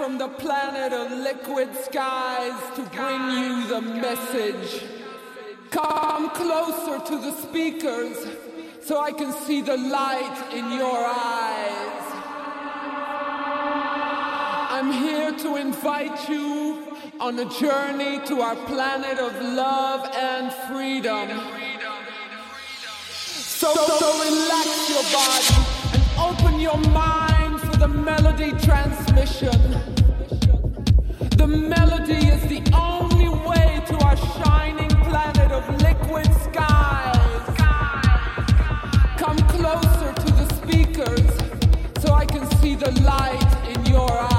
[0.00, 4.82] from the planet of liquid skies to bring you the message.
[5.68, 8.16] Come closer to the speakers
[8.80, 12.06] so I can see the light in your eyes.
[14.74, 21.28] I'm here to invite you on a journey to our planet of love and freedom.
[23.60, 25.52] So, so relax your body
[25.92, 26.99] and open your mind
[27.80, 29.58] the melody transmission.
[31.38, 37.56] The melody is the only way to our shining planet of liquid skies.
[39.16, 41.30] Come closer to the speakers
[42.04, 44.29] so I can see the light in your eyes.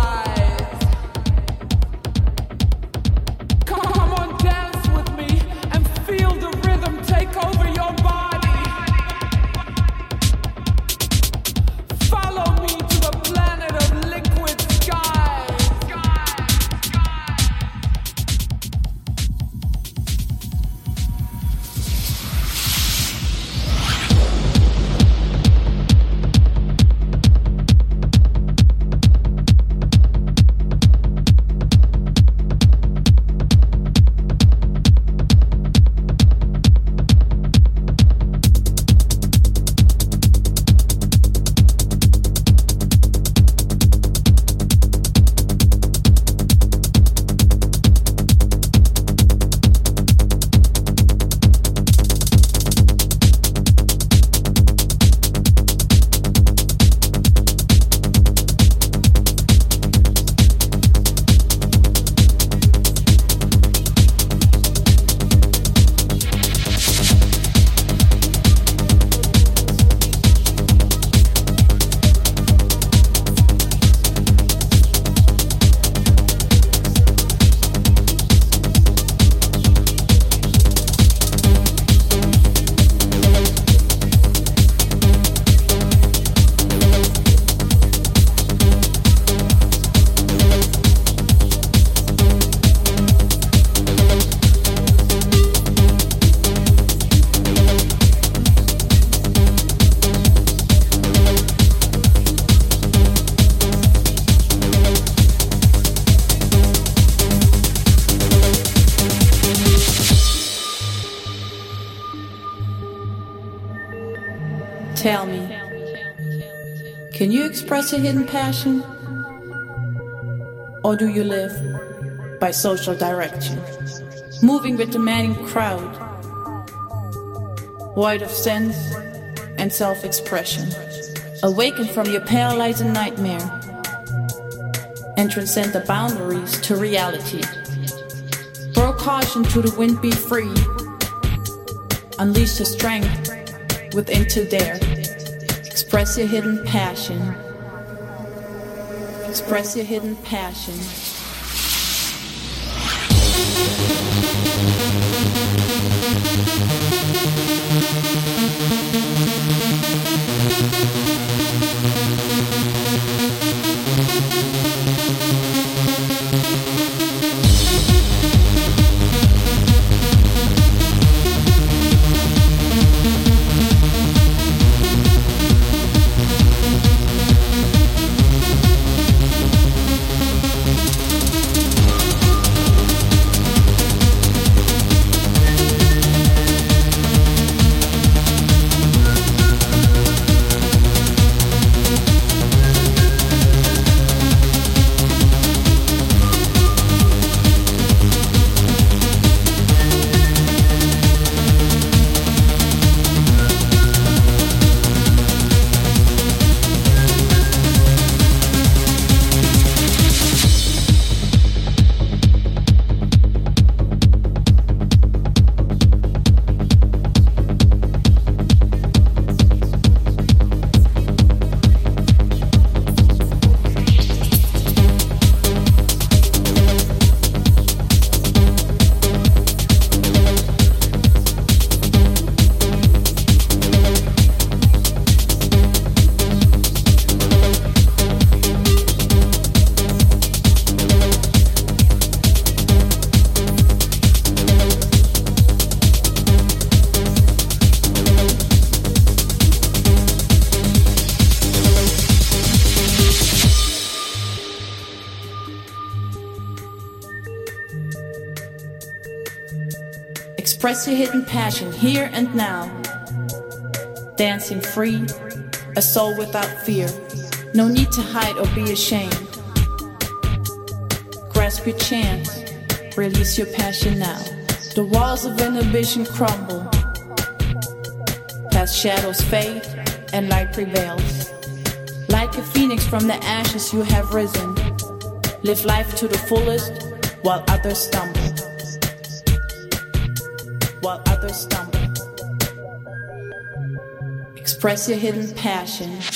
[117.94, 118.82] A hidden passion?
[120.84, 123.62] Or do you live by social direction,
[124.42, 125.92] moving with the manning crowd,
[127.96, 128.78] void of sense
[129.58, 130.70] and self expression?
[131.44, 133.62] Awaken from your paralyzing nightmare
[135.18, 137.42] and transcend the boundaries to reality.
[138.74, 140.54] Throw caution to the wind, be free.
[142.20, 144.80] Unleash the strength within to dare.
[145.66, 147.36] Express your hidden passion.
[149.32, 151.11] Express your hidden passion.
[260.88, 262.66] Your hidden passion here and now.
[264.16, 265.06] Dancing free,
[265.76, 266.88] a soul without fear.
[267.54, 269.14] No need to hide or be ashamed.
[271.30, 272.44] Grasp your chance,
[272.98, 274.18] release your passion now.
[274.74, 276.68] The walls of inhibition crumble.
[278.50, 279.62] Past shadows fade
[280.14, 281.30] and light prevails.
[282.10, 284.56] Like a phoenix from the ashes, you have risen.
[285.44, 286.74] Live life to the fullest
[287.22, 288.11] while others stumble.
[294.62, 296.11] Express your hidden passion.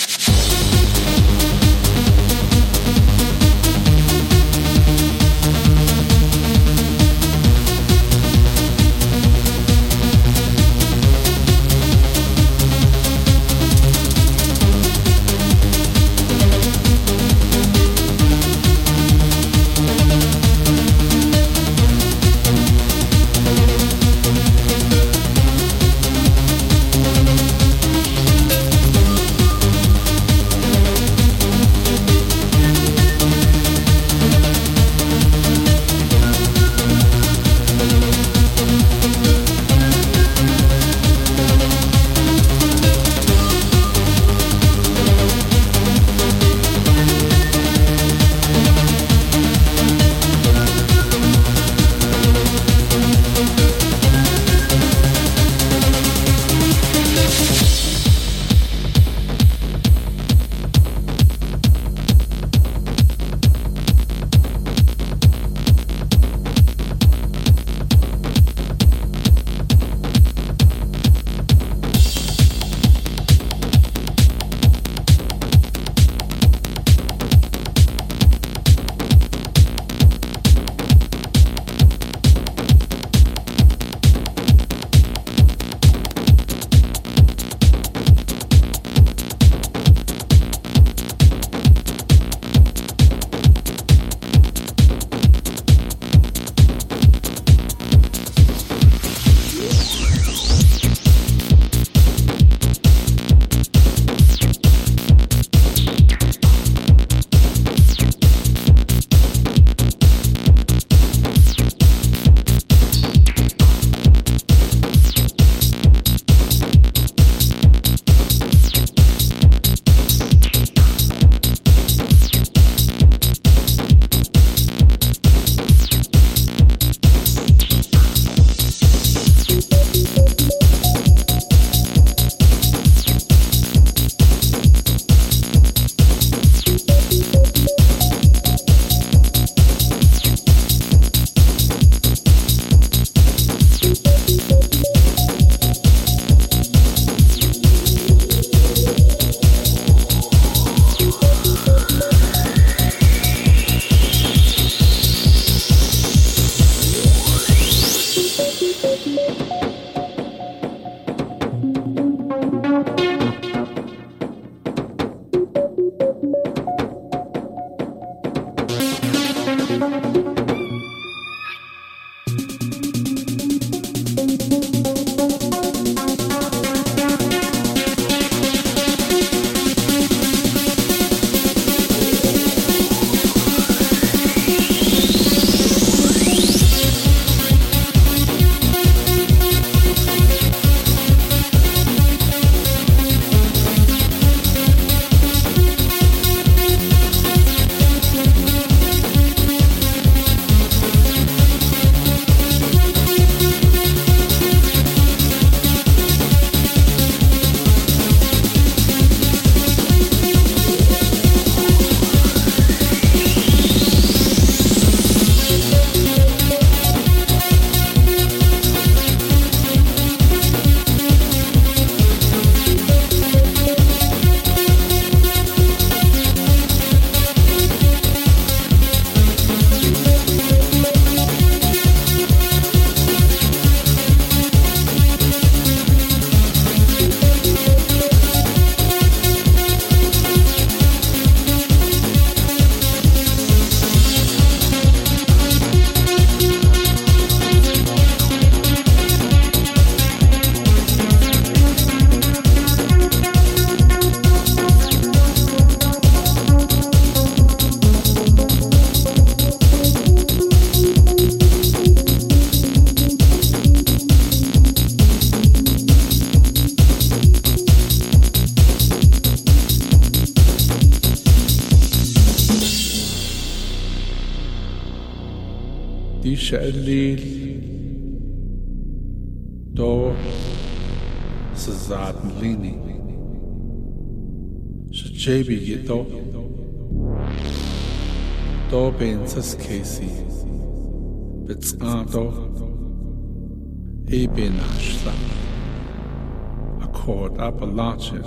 [297.06, 298.24] Accord Appalachia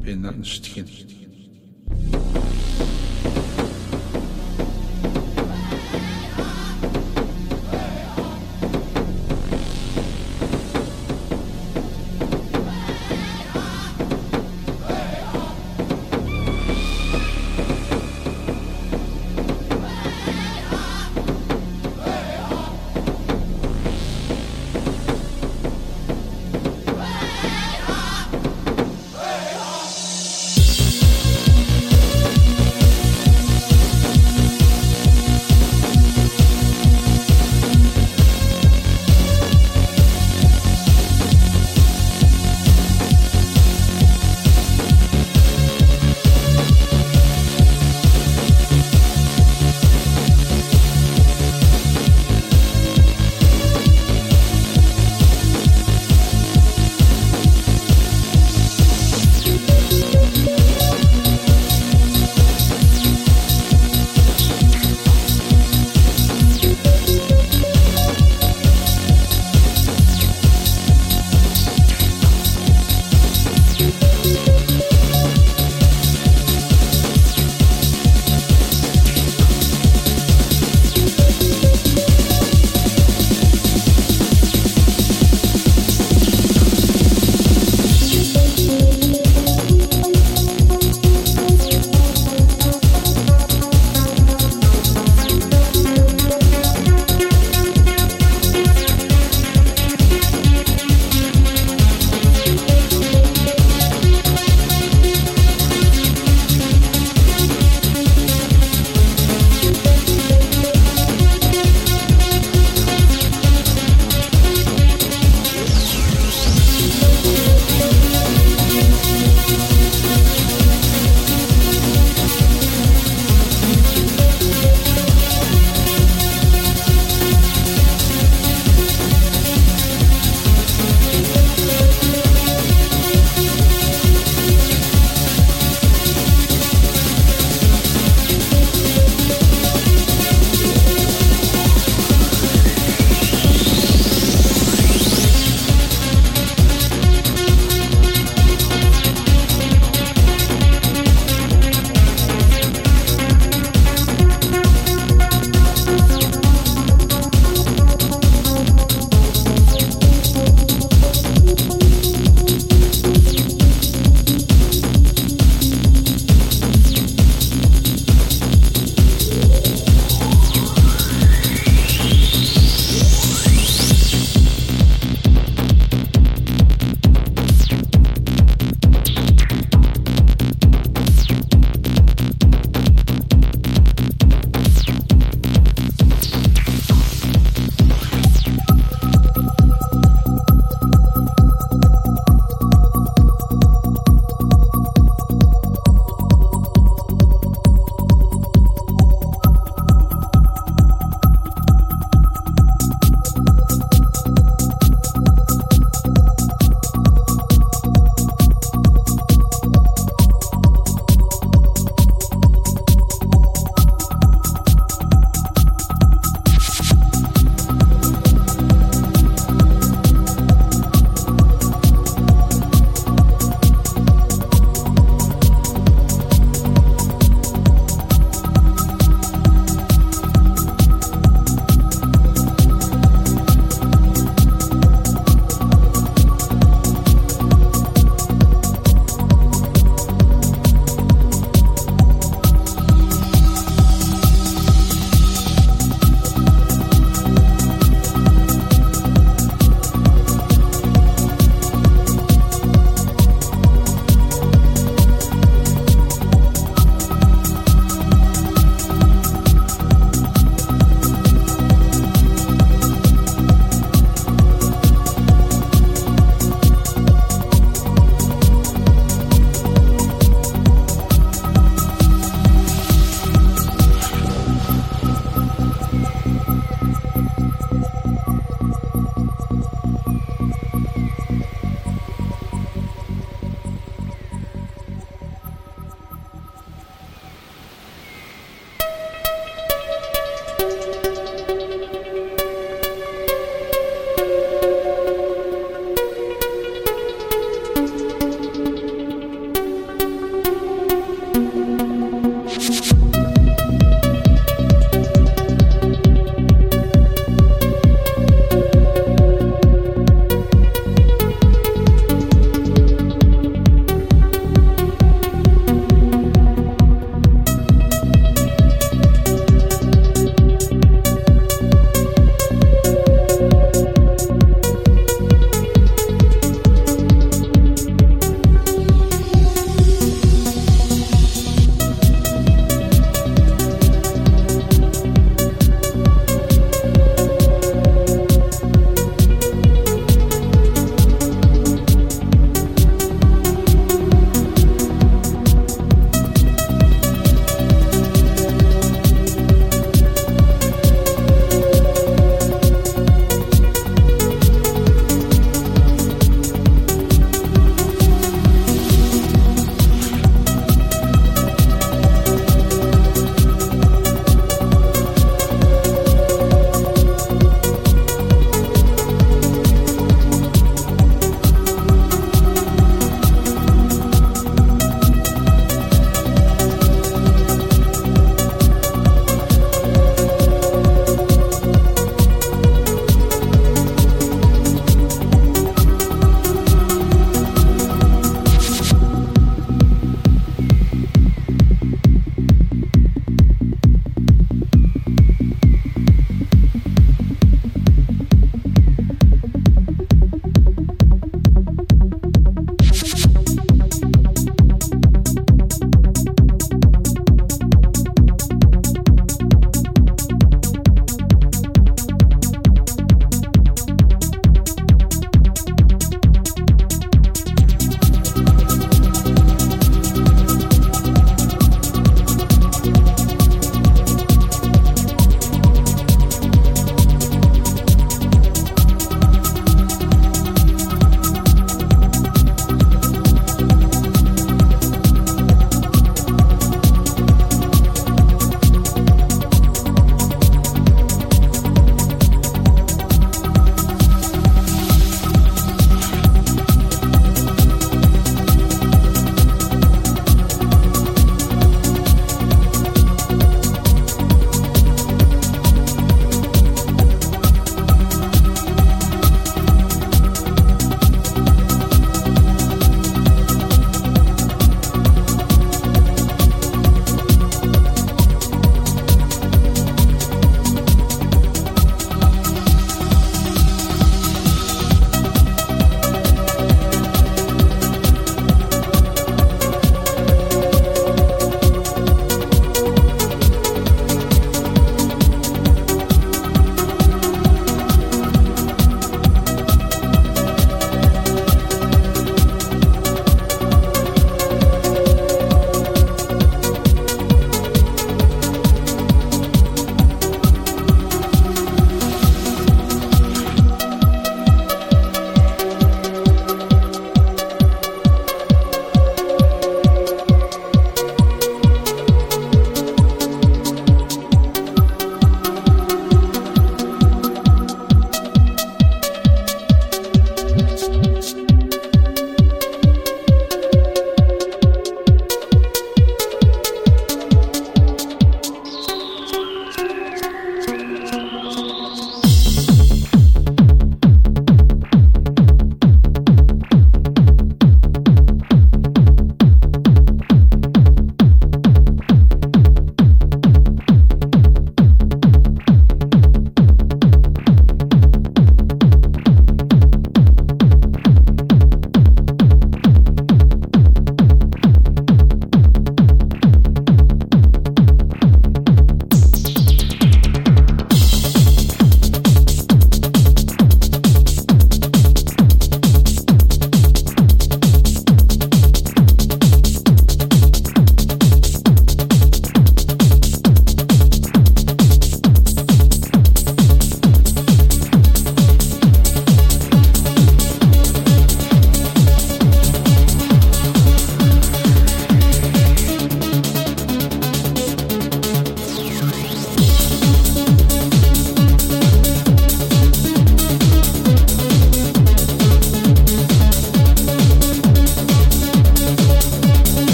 [0.00, 1.17] Benanstien.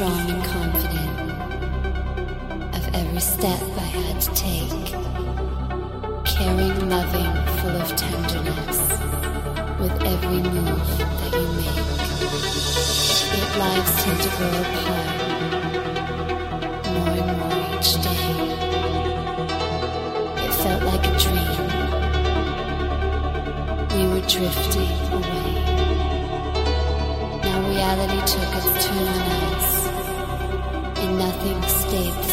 [0.00, 1.12] strong and confident
[2.74, 4.86] of every step I had to take,
[6.24, 8.80] caring, loving, full of tenderness
[9.78, 10.88] with every move
[11.20, 11.84] that you make.
[13.36, 15.10] Yet lives tend to grow apart
[16.94, 18.32] more and more each day.
[20.46, 21.68] It felt like a dream.
[23.96, 25.50] We were drifting away
[27.44, 29.39] Now reality took its turn on us.
[31.90, 32.29] Deep.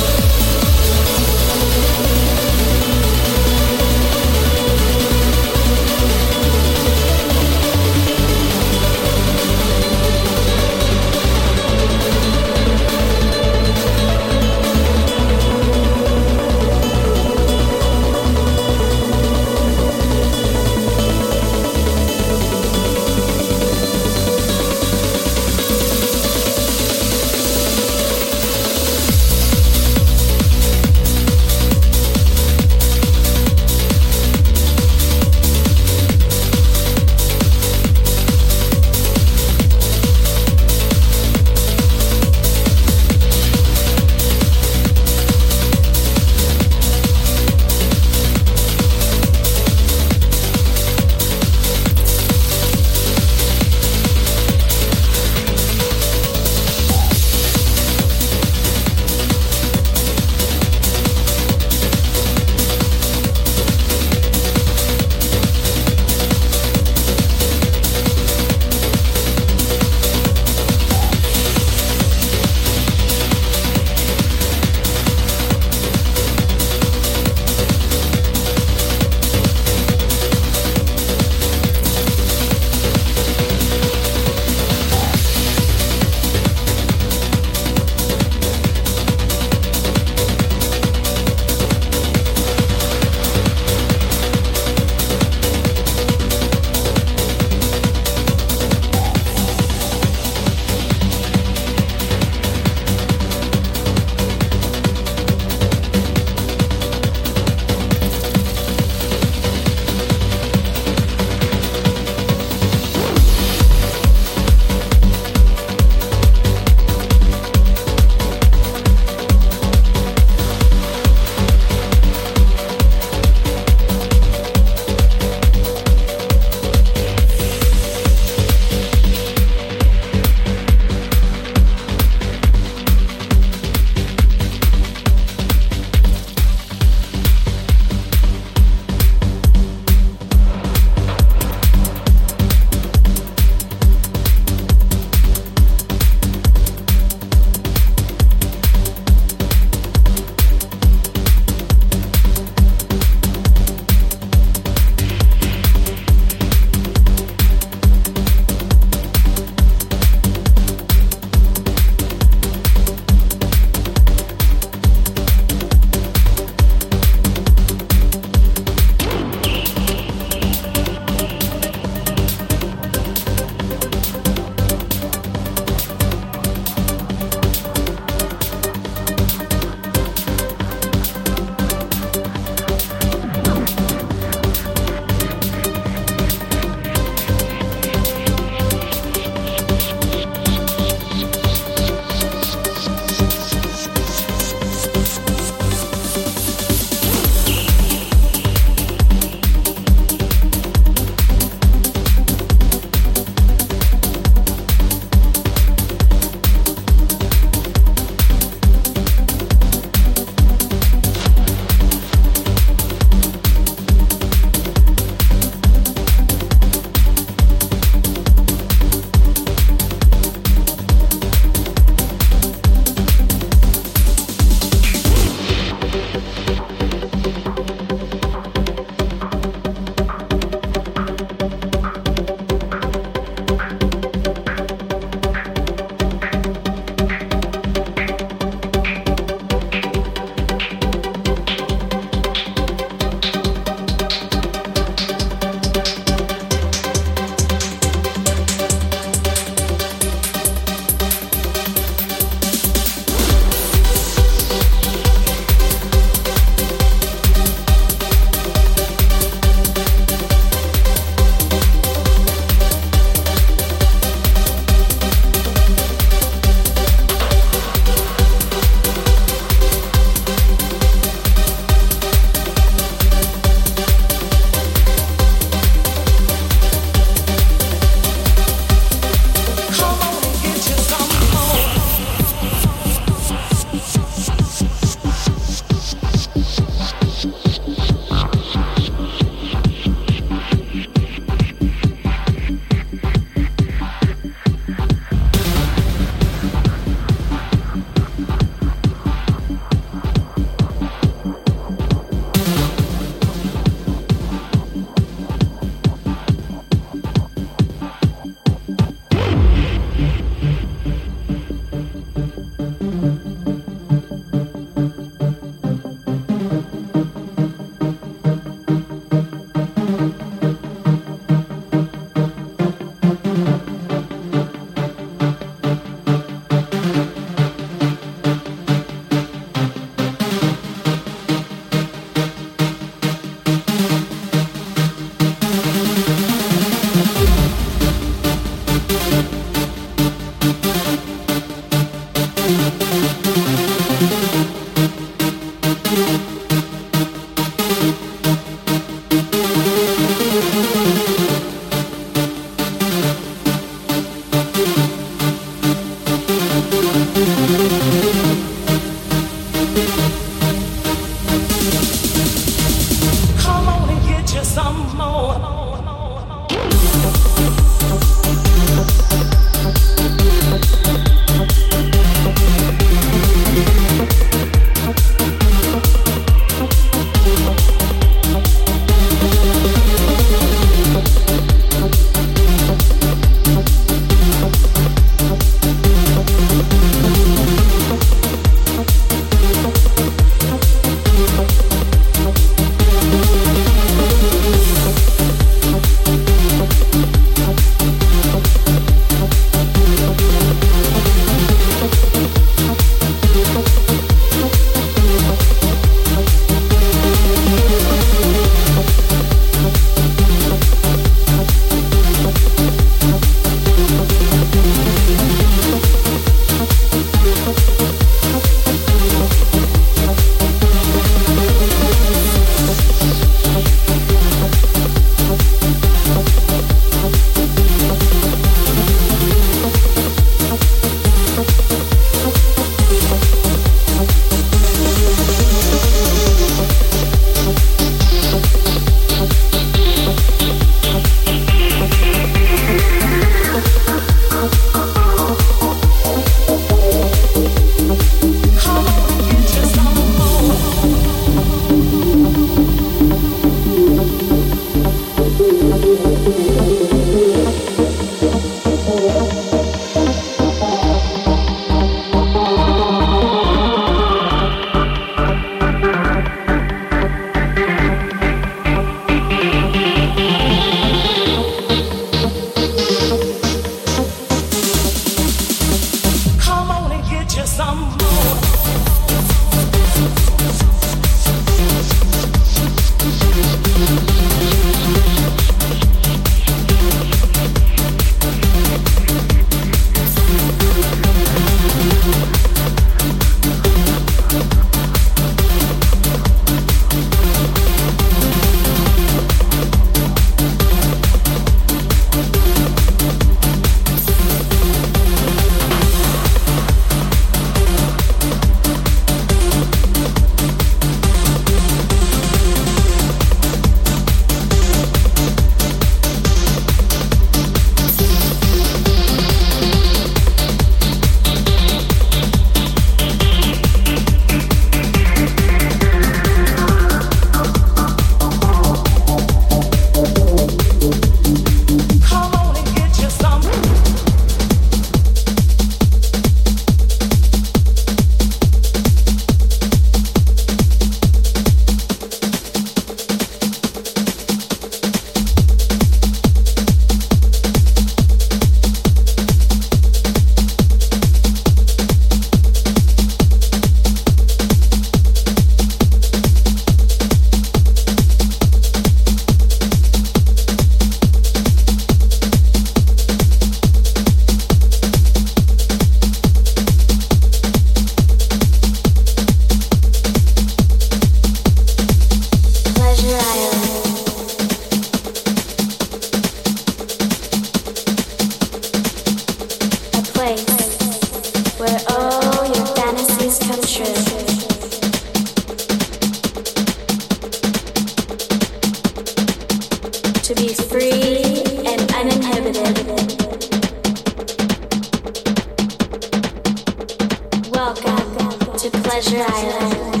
[597.71, 600.00] Welcome to Pleasure Island.